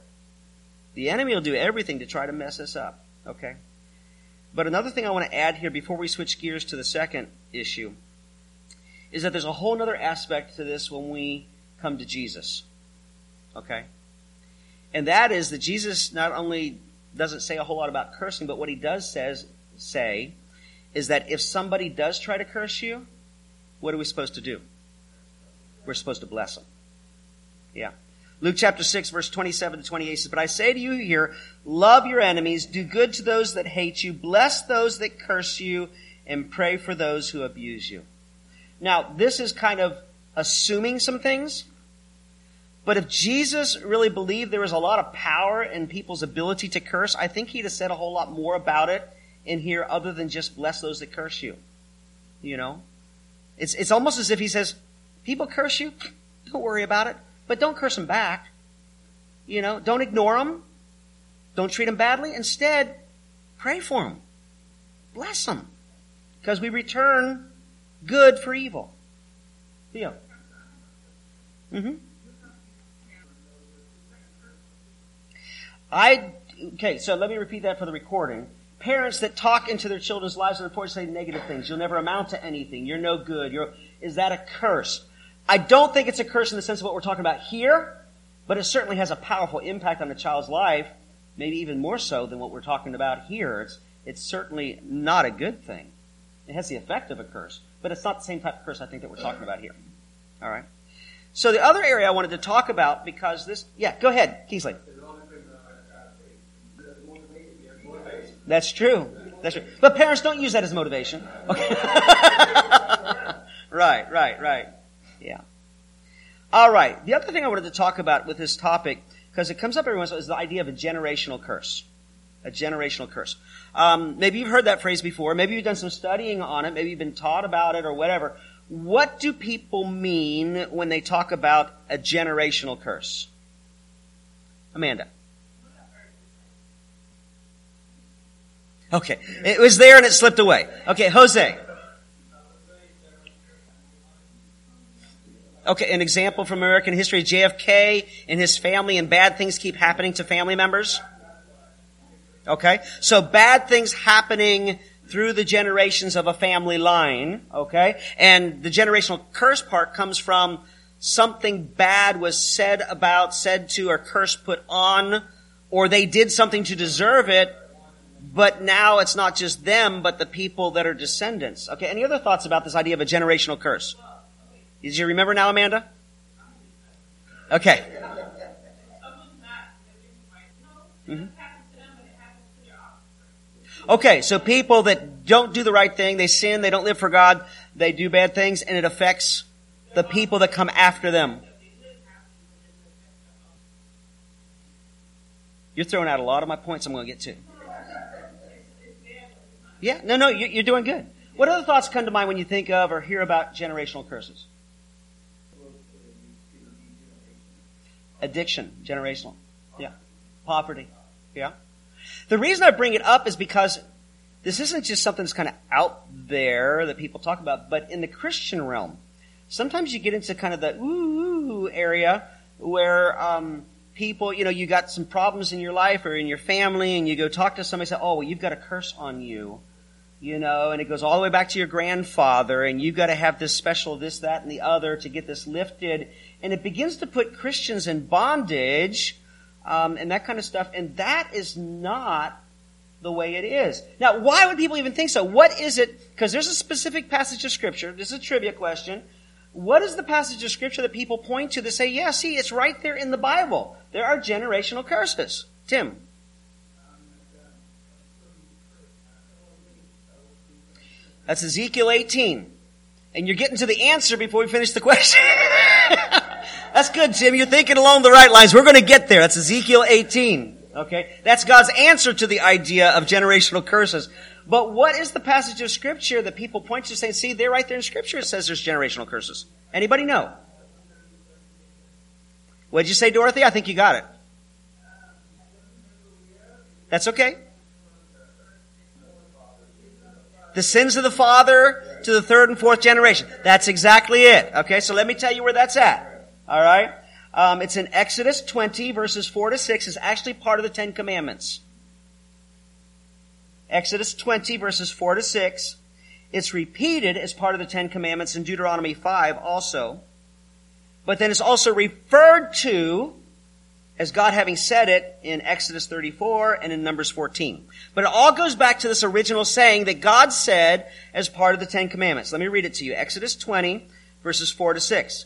[0.93, 3.02] The enemy will do everything to try to mess us up.
[3.25, 3.55] Okay?
[4.53, 7.27] But another thing I want to add here before we switch gears to the second
[7.51, 7.93] issue
[9.11, 11.47] is that there's a whole other aspect to this when we
[11.81, 12.63] come to Jesus.
[13.55, 13.85] Okay?
[14.93, 16.79] And that is that Jesus not only
[17.15, 20.33] doesn't say a whole lot about cursing, but what he does says say
[20.93, 23.07] is that if somebody does try to curse you,
[23.79, 24.61] what are we supposed to do?
[25.85, 26.65] We're supposed to bless them.
[27.73, 27.91] Yeah.
[28.43, 32.05] Luke chapter 6 verse 27 to 28 says, But I say to you here, love
[32.05, 35.87] your enemies, do good to those that hate you, bless those that curse you,
[36.27, 38.01] and pray for those who abuse you.
[38.81, 39.97] Now, this is kind of
[40.35, 41.63] assuming some things.
[42.83, 46.81] But if Jesus really believed there was a lot of power in people's ability to
[46.81, 49.09] curse, I think he'd have said a whole lot more about it
[49.45, 51.55] in here other than just bless those that curse you.
[52.41, 52.81] You know?
[53.57, 54.75] It's, it's almost as if he says,
[55.23, 55.93] people curse you,
[56.51, 57.15] don't worry about it,
[57.53, 58.47] but don't curse them back.
[59.45, 60.63] You know, don't ignore them.
[61.53, 62.33] Don't treat them badly.
[62.33, 62.95] Instead,
[63.59, 64.21] pray for them.
[65.13, 65.67] bless them.
[66.41, 67.51] Because we return
[68.07, 68.91] good for evil.
[69.91, 70.15] Theo.
[71.71, 71.93] Mm-hmm.
[75.91, 76.31] I,
[76.73, 78.47] okay, so let me repeat that for the recording.
[78.79, 81.69] Parents that talk into their children's lives and unfortunately say negative things.
[81.69, 82.87] You'll never amount to anything.
[82.87, 83.51] You're no good.
[83.51, 85.05] You're, is that a curse?
[85.47, 87.97] I don't think it's a curse in the sense of what we're talking about here,
[88.47, 90.87] but it certainly has a powerful impact on a child's life,
[91.37, 93.61] maybe even more so than what we're talking about here.
[93.61, 95.91] It's, it's certainly not a good thing.
[96.47, 98.81] It has the effect of a curse, but it's not the same type of curse
[98.81, 99.75] I think that we're talking about here.
[100.41, 100.65] All right.
[101.33, 104.75] So the other area I wanted to talk about because this, yeah, go ahead, Kingsley.
[108.45, 109.09] That's true.
[109.41, 109.63] That's true.
[109.81, 111.27] But parents don't use that as motivation.
[111.49, 111.69] Okay.
[113.71, 114.67] right, right, right.
[115.23, 115.41] Yeah.
[116.51, 117.03] All right.
[117.05, 119.87] The other thing I wanted to talk about with this topic, because it comes up
[119.87, 121.83] every once in a while, is the idea of a generational curse.
[122.45, 123.37] A generational curse.
[123.73, 125.33] Um, maybe you've heard that phrase before.
[125.33, 126.73] Maybe you've done some studying on it.
[126.73, 128.35] Maybe you've been taught about it or whatever.
[128.67, 133.29] What do people mean when they talk about a generational curse?
[134.75, 135.07] Amanda.
[138.91, 139.19] Okay.
[139.43, 140.67] It was there and it slipped away.
[140.87, 141.57] Okay, Jose.
[145.65, 150.13] Okay, an example from American history, JFK and his family and bad things keep happening
[150.13, 150.99] to family members.
[152.45, 152.79] Okay?
[152.99, 158.01] So bad things happening through the generations of a family line, okay?
[158.17, 160.59] And the generational curse part comes from
[160.99, 165.23] something bad was said about, said to, or curse put on,
[165.69, 167.55] or they did something to deserve it,
[168.21, 171.69] but now it's not just them, but the people that are descendants.
[171.69, 173.95] Okay, any other thoughts about this idea of a generational curse?
[174.83, 175.85] Did you remember now, Amanda?
[177.49, 177.83] Okay.
[181.07, 181.25] Mm-hmm.
[183.89, 187.09] Okay, so people that don't do the right thing, they sin, they don't live for
[187.09, 189.43] God, they do bad things, and it affects
[189.95, 191.41] the people that come after them.
[195.75, 197.35] You're throwing out a lot of my points I'm going to get to.
[199.81, 201.07] Yeah, no, no, you're doing good.
[201.35, 204.45] What other thoughts come to mind when you think of or hear about generational curses?
[208.23, 209.35] Addiction, generational.
[209.77, 209.91] Yeah.
[210.45, 210.87] Poverty.
[211.35, 211.51] Yeah.
[212.29, 213.79] The reason I bring it up is because
[214.43, 217.99] this isn't just something that's kind of out there that people talk about, but in
[217.99, 218.97] the Christian realm,
[219.49, 222.27] sometimes you get into kind of the ooh area
[222.59, 226.37] where um, people, you know, you got some problems in your life or in your
[226.37, 229.21] family, and you go talk to somebody, say, "Oh, well, you've got a curse on
[229.21, 229.59] you,"
[230.19, 233.07] you know, and it goes all the way back to your grandfather, and you've got
[233.07, 236.09] to have this special this, that, and the other to get this lifted,
[236.43, 239.17] and it begins to put Christians in bondage
[239.65, 240.69] um, and that kind of stuff.
[240.73, 242.43] And that is not
[243.01, 243.81] the way it is.
[243.99, 245.23] Now, why would people even think so?
[245.23, 246.11] What is it?
[246.11, 247.93] Because there's a specific passage of Scripture.
[247.93, 249.03] This is a trivia question.
[249.53, 252.51] What is the passage of Scripture that people point to that say, yeah, see, it's
[252.51, 253.77] right there in the Bible.
[253.93, 255.45] There are generational curses.
[255.67, 255.95] Tim.
[261.25, 262.51] That's Ezekiel 18.
[263.15, 265.21] And you're getting to the answer before we finish the question.
[266.83, 267.33] That's good, Tim.
[267.33, 268.53] You're thinking along the right lines.
[268.53, 269.21] We're going to get there.
[269.21, 270.57] That's Ezekiel 18.
[270.75, 271.15] Okay?
[271.23, 274.09] That's God's answer to the idea of generational curses.
[274.45, 277.65] But what is the passage of scripture that people point to saying, see, they're right
[277.65, 279.45] there in scripture it says there's generational curses.
[279.73, 280.33] Anybody know?
[282.69, 283.45] What did you say, Dorothy?
[283.45, 284.03] I think you got it.
[286.89, 287.37] That's okay.
[290.53, 293.29] The sins of the father to the third and fourth generation.
[293.45, 294.51] That's exactly it.
[294.53, 296.12] Okay, so let me tell you where that's at.
[296.47, 296.91] All right?
[297.33, 299.87] Um, it's in Exodus 20, verses 4 to 6.
[299.87, 301.61] It's actually part of the Ten Commandments.
[303.69, 305.77] Exodus 20, verses 4 to 6.
[306.31, 310.01] It's repeated as part of the Ten Commandments in Deuteronomy 5 also.
[311.05, 313.13] But then it's also referred to
[313.97, 317.65] as God having said it in Exodus 34 and in Numbers 14.
[317.93, 321.59] But it all goes back to this original saying that God said as part of
[321.59, 322.31] the Ten Commandments.
[322.31, 322.93] Let me read it to you.
[322.93, 323.87] Exodus 20,
[324.23, 325.25] verses 4 to 6.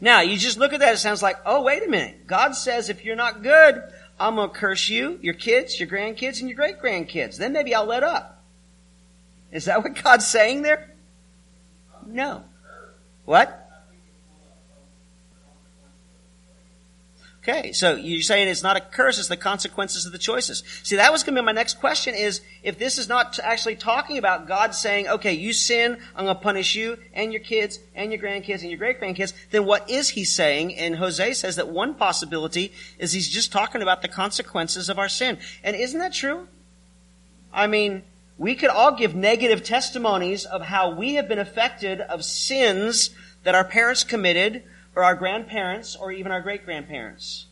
[0.00, 2.26] Now, you just look at that, it sounds like, oh, wait a minute.
[2.26, 3.82] God says if you're not good,
[4.18, 7.36] I'm going to curse you, your kids, your grandkids, and your great grandkids.
[7.36, 8.42] Then maybe I'll let up.
[9.52, 10.90] Is that what God's saying there?
[12.06, 12.44] No.
[13.24, 13.63] What?
[17.46, 20.62] Okay, so you're saying it's not a curse, it's the consequences of the choices.
[20.82, 23.76] See, that was going to be my next question is, if this is not actually
[23.76, 27.80] talking about God saying, okay, you sin, I'm going to punish you and your kids
[27.94, 30.74] and your grandkids and your great grandkids, then what is he saying?
[30.76, 35.10] And Jose says that one possibility is he's just talking about the consequences of our
[35.10, 35.36] sin.
[35.62, 36.48] And isn't that true?
[37.52, 38.04] I mean,
[38.38, 43.10] we could all give negative testimonies of how we have been affected of sins
[43.42, 44.62] that our parents committed
[44.94, 47.46] or our grandparents or even our great grandparents.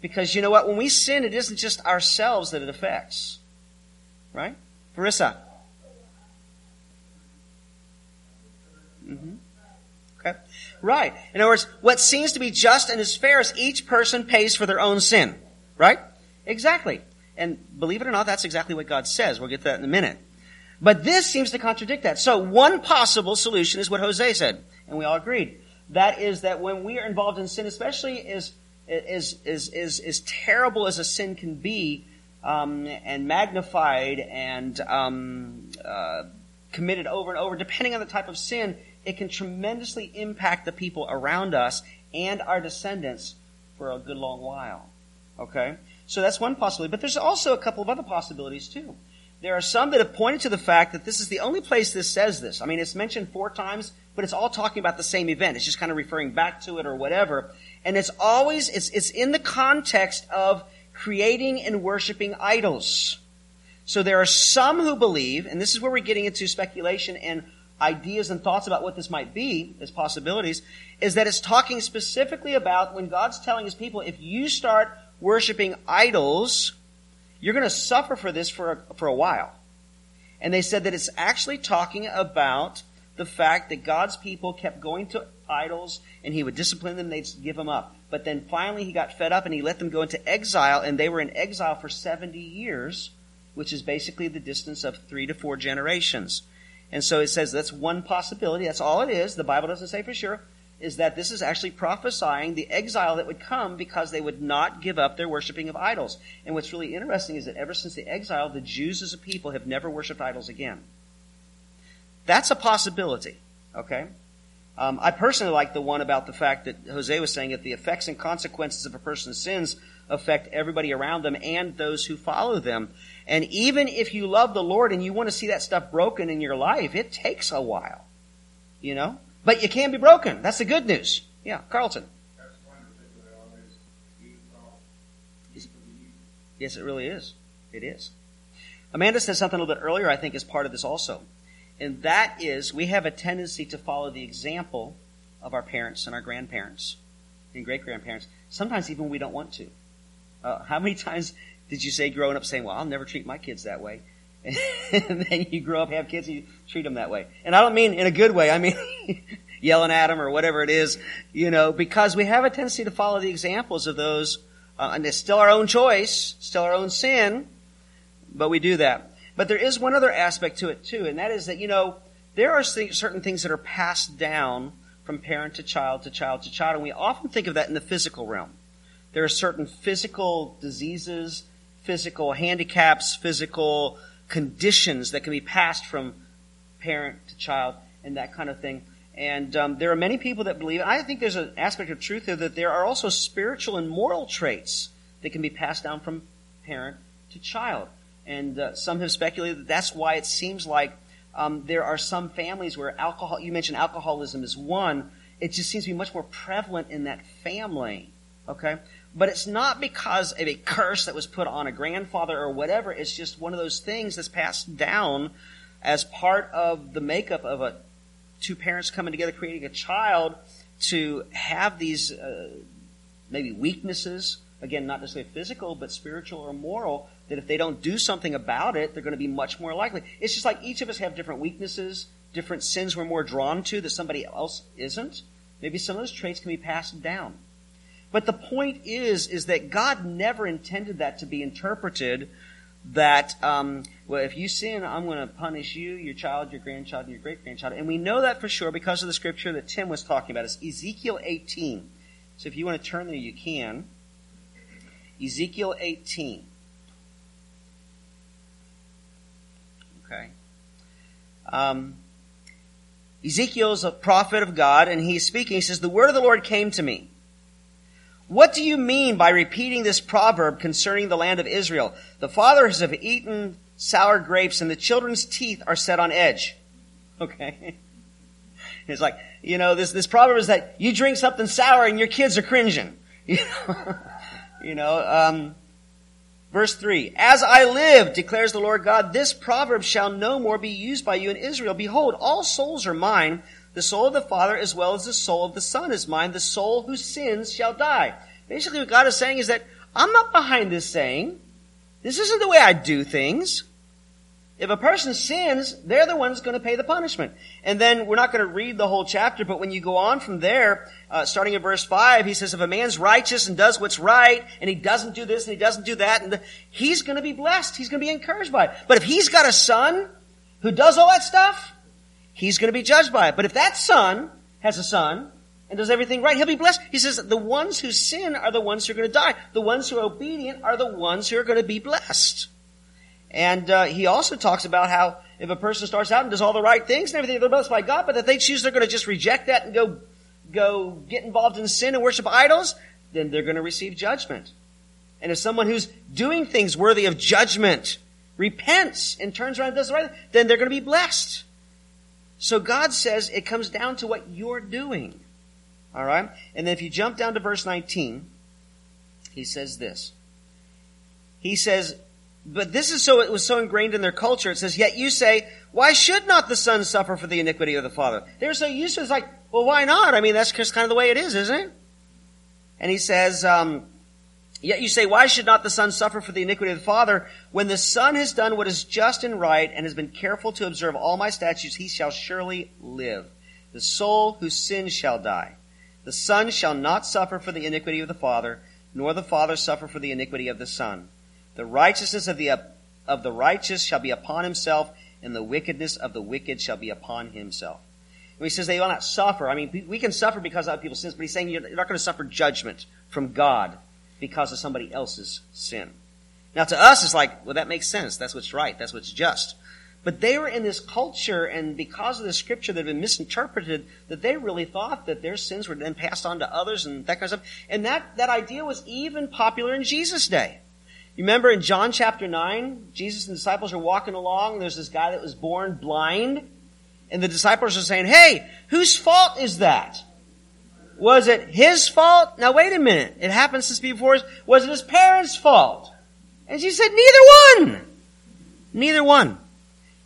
[0.00, 0.66] Because you know what?
[0.66, 3.38] When we sin, it isn't just ourselves that it affects.
[4.32, 4.56] Right?
[4.96, 5.36] Marissa?
[9.06, 9.34] Mm-hmm.
[10.20, 10.38] Okay.
[10.80, 11.14] Right.
[11.34, 14.54] In other words, what seems to be just and as fair is each person pays
[14.54, 15.36] for their own sin.
[15.78, 15.98] Right?
[16.46, 17.00] Exactly.
[17.36, 19.40] And believe it or not, that's exactly what God says.
[19.40, 20.18] We'll get to that in a minute.
[20.80, 22.18] But this seems to contradict that.
[22.18, 25.60] So one possible solution is what Jose said, and we all agreed.
[25.92, 28.52] That is that when we are involved in sin, especially as
[28.88, 32.06] as as as, as terrible as a sin can be,
[32.42, 36.24] um, and magnified and um, uh,
[36.72, 40.72] committed over and over, depending on the type of sin, it can tremendously impact the
[40.72, 41.82] people around us
[42.14, 43.34] and our descendants
[43.78, 44.88] for a good long while.
[45.38, 45.76] Okay,
[46.06, 46.90] so that's one possibility.
[46.90, 48.96] But there's also a couple of other possibilities too.
[49.42, 51.92] There are some that have pointed to the fact that this is the only place
[51.92, 52.62] this says this.
[52.62, 55.56] I mean, it's mentioned four times but it's all talking about the same event.
[55.56, 57.50] It's just kind of referring back to it or whatever.
[57.84, 63.18] And it's always, it's, it's in the context of creating and worshiping idols.
[63.84, 67.42] So there are some who believe, and this is where we're getting into speculation and
[67.80, 70.62] ideas and thoughts about what this might be as possibilities,
[71.00, 75.74] is that it's talking specifically about when God's telling his people, if you start worshiping
[75.88, 76.74] idols,
[77.40, 79.52] you're going to suffer for this for a, for a while.
[80.40, 82.82] And they said that it's actually talking about
[83.16, 87.28] the fact that God's people kept going to idols and he would discipline them, they'd
[87.42, 87.94] give them up.
[88.10, 90.98] But then finally he got fed up and he let them go into exile and
[90.98, 93.10] they were in exile for 70 years,
[93.54, 96.42] which is basically the distance of three to four generations.
[96.90, 98.66] And so it says that's one possibility.
[98.66, 99.34] That's all it is.
[99.34, 100.40] The Bible doesn't say for sure.
[100.80, 104.82] Is that this is actually prophesying the exile that would come because they would not
[104.82, 106.18] give up their worshiping of idols.
[106.44, 109.52] And what's really interesting is that ever since the exile, the Jews as a people
[109.52, 110.82] have never worshiped idols again.
[112.26, 113.38] That's a possibility.
[113.74, 114.06] Okay?
[114.78, 117.72] Um, I personally like the one about the fact that Jose was saying that the
[117.72, 119.76] effects and consequences of a person's sins
[120.08, 122.90] affect everybody around them and those who follow them.
[123.26, 126.30] And even if you love the Lord and you want to see that stuff broken
[126.30, 128.04] in your life, it takes a while.
[128.80, 129.18] You know?
[129.44, 130.42] But you can be broken.
[130.42, 131.22] That's the good news.
[131.44, 132.04] Yeah, Carlton.
[136.58, 137.34] Yes, it really is.
[137.72, 138.12] It is.
[138.94, 141.22] Amanda said something a little bit earlier, I think, is part of this also.
[141.80, 144.96] And that is, we have a tendency to follow the example
[145.42, 146.96] of our parents and our grandparents
[147.54, 148.26] and great grandparents.
[148.48, 149.68] Sometimes even we don't want to.
[150.44, 151.32] Uh, how many times
[151.68, 154.02] did you say growing up saying, well, I'll never treat my kids that way?
[154.44, 157.26] and then you grow up, have kids, and you treat them that way.
[157.44, 158.50] And I don't mean in a good way.
[158.50, 158.76] I mean
[159.62, 160.98] yelling at them or whatever it is,
[161.32, 164.38] you know, because we have a tendency to follow the examples of those,
[164.78, 167.46] uh, and it's still our own choice, still our own sin,
[168.34, 169.11] but we do that.
[169.36, 171.96] But there is one other aspect to it too, and that is that, you know,
[172.34, 174.72] there are certain things that are passed down
[175.04, 177.74] from parent to child to child to child, and we often think of that in
[177.74, 178.50] the physical realm.
[179.12, 181.44] There are certain physical diseases,
[181.82, 186.14] physical handicaps, physical conditions that can be passed from
[186.80, 188.82] parent to child and that kind of thing.
[189.14, 192.00] And um, there are many people that believe, and I think there's an aspect of
[192.00, 194.88] truth there that there are also spiritual and moral traits
[195.20, 196.22] that can be passed down from
[196.64, 196.96] parent
[197.32, 197.88] to child.
[198.26, 200.92] And uh, some have speculated that that's why it seems like
[201.34, 205.84] um, there are some families where alcohol, you mentioned alcoholism is one, it just seems
[205.84, 208.10] to be much more prevalent in that family.
[208.48, 208.78] Okay?
[209.14, 212.92] But it's not because of a curse that was put on a grandfather or whatever.
[212.92, 215.30] It's just one of those things that's passed down
[215.82, 217.76] as part of the makeup of a
[218.40, 220.34] two parents coming together creating a child
[220.80, 222.50] to have these uh,
[223.30, 227.98] maybe weaknesses again not necessarily physical but spiritual or moral that if they don't do
[227.98, 230.02] something about it, they're going to be much more likely.
[230.20, 233.80] It's just like each of us have different weaknesses, different sins we're more drawn to
[233.80, 235.22] that somebody else isn't.
[235.60, 237.34] Maybe some of those traits can be passed down.
[238.10, 242.28] But the point is, is that God never intended that to be interpreted
[242.84, 247.04] that, um, well, if you sin, I'm going to punish you, your child, your grandchild,
[247.04, 247.74] and your great grandchild.
[247.74, 250.44] And we know that for sure because of the scripture that Tim was talking about.
[250.44, 251.88] It's Ezekiel 18.
[252.36, 253.84] So if you want to turn there, you can.
[255.22, 256.44] Ezekiel 18.
[260.04, 260.30] Okay.
[261.52, 261.96] Um,
[263.24, 265.56] Ezekiel's a prophet of God, and he's speaking.
[265.56, 267.08] He says, The word of the Lord came to me.
[268.28, 271.94] What do you mean by repeating this proverb concerning the land of Israel?
[272.18, 276.56] The fathers have eaten sour grapes, and the children's teeth are set on edge.
[277.20, 277.76] Okay.
[278.88, 282.08] It's like, you know, this, this proverb is that you drink something sour and your
[282.08, 282.96] kids are cringing.
[283.26, 283.38] You
[283.68, 283.94] know,
[284.64, 285.54] you know um,
[286.52, 287.14] verse 3.
[287.16, 291.16] As I live, declares the Lord God, this proverb shall no more be used by
[291.16, 291.74] you in Israel.
[291.74, 293.42] Behold, all souls are mine.
[293.74, 296.32] The soul of the Father as well as the soul of the Son is mine.
[296.32, 298.14] The soul who sins shall die.
[298.48, 299.64] Basically what God is saying is that
[299.96, 301.40] I'm not behind this saying.
[302.02, 303.64] This isn't the way I do things.
[304.62, 307.32] If a person sins, they're the ones going to pay the punishment.
[307.64, 310.20] And then we're not going to read the whole chapter, but when you go on
[310.20, 313.80] from there, uh, starting in verse 5, he says, if a man's righteous and does
[313.80, 316.40] what's right, and he doesn't do this and he doesn't do that, and the,
[316.70, 317.74] he's going to be blessed.
[317.74, 318.70] He's going to be encouraged by it.
[318.86, 320.08] But if he's got a son
[320.60, 321.72] who does all that stuff,
[322.32, 323.34] he's going to be judged by it.
[323.34, 325.32] But if that son has a son
[325.70, 326.82] and does everything right, he'll be blessed.
[326.92, 329.34] He says the ones who sin are the ones who are going to die.
[329.54, 332.46] The ones who are obedient are the ones who are going to be blessed.
[333.32, 336.52] And uh, he also talks about how if a person starts out and does all
[336.52, 338.84] the right things and everything, they're blessed by God, but if they choose they're going
[338.84, 339.98] to just reject that and go
[340.52, 342.74] go get involved in sin and worship idols,
[343.12, 344.52] then they're going to receive judgment.
[345.22, 347.98] And if someone who's doing things worthy of judgment
[348.36, 351.44] repents and turns around and does the right, then they're going to be blessed.
[352.38, 355.20] So God says it comes down to what you're doing.
[355.94, 356.28] All right?
[356.54, 358.28] And then if you jump down to verse 19,
[359.30, 360.12] he says this.
[361.38, 361.96] He says,
[362.44, 364.50] but this is so, it was so ingrained in their culture.
[364.50, 367.84] It says, yet you say, why should not the son suffer for the iniquity of
[367.84, 368.24] the father?
[368.40, 369.04] They're so used to it.
[369.04, 370.14] It's like, well, why not?
[370.14, 371.72] I mean, that's just kind of the way it is, isn't it?
[372.80, 373.86] And he says, um,
[374.62, 377.26] Yet you say, why should not the son suffer for the iniquity of the father?
[377.50, 380.68] When the son has done what is just and right and has been careful to
[380.68, 383.26] observe all my statutes, he shall surely live.
[383.72, 385.56] The soul who sins shall die.
[386.04, 388.62] The son shall not suffer for the iniquity of the father,
[388.94, 391.08] nor the father suffer for the iniquity of the son.
[391.54, 392.50] The righteousness of the,
[393.06, 394.90] of the righteous shall be upon himself,
[395.22, 397.80] and the wickedness of the wicked shall be upon himself.
[398.38, 400.82] When he says they will not suffer, I mean, we can suffer because of other
[400.82, 403.78] people's sins, but he's saying you're not going to suffer judgment from God
[404.18, 405.90] because of somebody else's sin.
[406.54, 408.16] Now to us, it's like, well, that makes sense.
[408.16, 408.78] That's what's right.
[408.78, 409.56] That's what's just.
[410.04, 413.86] But they were in this culture, and because of the scripture that had been misinterpreted,
[414.08, 417.20] that they really thought that their sins were then passed on to others and that
[417.20, 417.48] kind of stuff.
[417.68, 420.58] And that, that idea was even popular in Jesus' day.
[421.16, 424.58] You remember in John chapter 9, Jesus and disciples are walking along.
[424.58, 426.48] There's this guy that was born blind.
[427.10, 430.02] And the disciples are saying, hey, whose fault is that?
[430.96, 432.38] Was it his fault?
[432.38, 433.16] Now wait a minute.
[433.20, 434.18] It happened since before.
[434.46, 435.92] Was it his parents' fault?
[436.48, 437.86] And she said, neither one.
[438.72, 439.38] Neither one.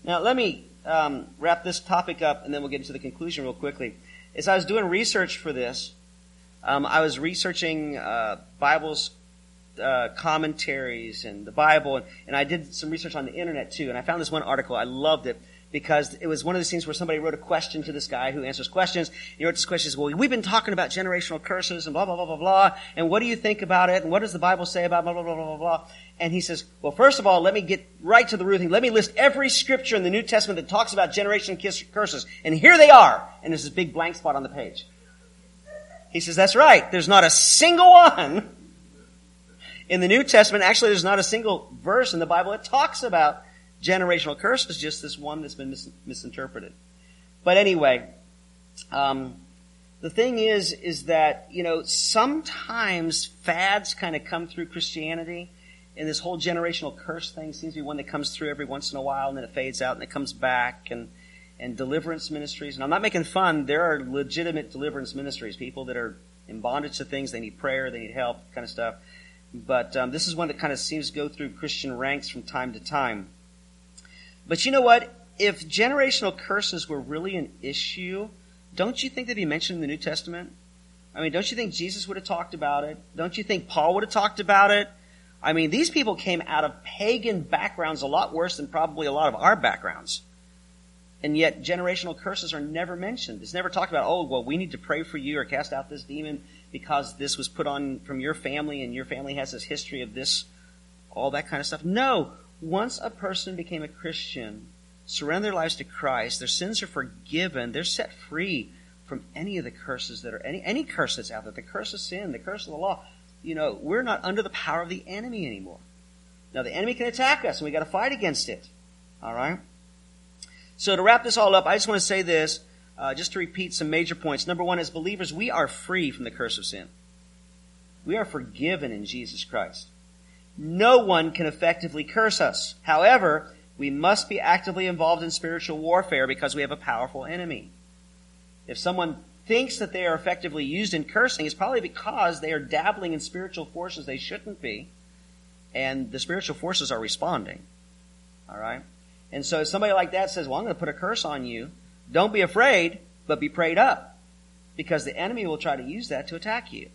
[0.03, 3.45] Now let me um, wrap this topic up and then we'll get into the conclusion
[3.45, 3.95] real quickly.
[4.35, 5.95] As I was doing research for this,
[6.65, 9.11] um, I was researching uh, Bibles
[9.81, 13.89] uh, commentaries and the Bible, and, and I did some research on the internet too.
[13.89, 14.77] And I found this one article.
[14.77, 15.41] I loved it
[15.73, 18.31] because it was one of those things where somebody wrote a question to this guy
[18.31, 19.11] who answers questions.
[19.37, 22.25] He wrote this question, well, we've been talking about generational curses and blah, blah, blah,
[22.25, 22.79] blah, blah.
[22.95, 24.03] And what do you think about it?
[24.03, 25.89] And what does the Bible say about blah, blah, blah, blah, blah.
[26.19, 28.71] And he says, well, first of all, let me get right to the root thing.
[28.71, 32.27] Let me list every scripture in the New Testament that talks about generational curses.
[32.45, 33.29] And here they are.
[33.43, 34.87] And there's this big blank spot on the page.
[36.11, 36.91] He says, that's right.
[36.91, 38.56] There's not a single one
[39.89, 43.03] in the New Testament, actually, there's not a single verse in the Bible that talks
[43.03, 43.43] about
[43.83, 46.73] generational curses, just this one that's been mis- misinterpreted.
[47.45, 48.09] But anyway,
[48.91, 49.37] um,
[50.01, 55.51] the thing is, is that, you know, sometimes fads kind of come through Christianity,
[55.97, 58.93] and this whole generational curse thing seems to be one that comes through every once
[58.93, 61.09] in a while, and then it fades out, and it comes back, and,
[61.61, 62.75] and deliverance ministries.
[62.75, 66.17] And I'm not making fun, there are legitimate deliverance ministries, people that are
[66.49, 68.97] in bondage to things, they need prayer, they need help, kind of stuff.
[69.55, 72.43] But um, this is one that kind of seems to go through Christian ranks from
[72.43, 73.29] time to time.
[74.47, 75.13] But you know what?
[75.39, 78.29] If generational curses were really an issue,
[78.75, 80.53] don't you think they'd be mentioned in the New Testament?
[81.15, 82.99] I mean, don't you think Jesus would have talked about it?
[83.17, 84.89] Don't you think Paul would have talked about it?
[85.43, 89.13] I mean, these people came out of pagan backgrounds a lot worse than probably a
[89.13, 90.23] lot of our backgrounds.
[91.23, 93.43] And yet generational curses are never mentioned.
[93.43, 95.89] It's never talked about, oh, well, we need to pray for you or cast out
[95.89, 99.65] this demon because this was put on from your family and your family has this
[99.65, 100.45] history of this,
[101.11, 101.85] all that kind of stuff.
[101.85, 102.33] No.
[102.61, 104.67] Once a person became a Christian,
[105.05, 108.71] surrender their lives to Christ, their sins are forgiven, they're set free
[109.07, 111.95] from any of the curses that are, any, any curse that's out there, the curse
[111.95, 113.05] of sin, the curse of the law.
[113.43, 115.79] you know, we're not under the power of the enemy anymore.
[116.53, 118.67] Now the enemy can attack us and we gotta fight against it.
[119.23, 119.61] Alright?
[120.77, 122.61] So to wrap this all up, I just want to say this,
[122.99, 124.47] uh, just to repeat some major points.
[124.47, 126.89] Number one, as believers, we are free from the curse of sin.
[128.05, 129.89] We are forgiven in Jesus Christ.
[130.57, 132.77] No one can effectively curse us.
[132.83, 137.71] However, we must be actively involved in spiritual warfare because we have a powerful enemy.
[138.67, 142.59] If someone thinks that they are effectively used in cursing, it's probably because they are
[142.59, 144.89] dabbling in spiritual forces they shouldn't be,
[145.75, 147.63] and the spiritual forces are responding.
[148.49, 148.83] All right?
[149.31, 151.45] And so if somebody like that says, well, I'm going to put a curse on
[151.45, 151.71] you,
[152.11, 154.19] don't be afraid, but be prayed up.
[154.77, 156.91] Because the enemy will try to use that to attack you.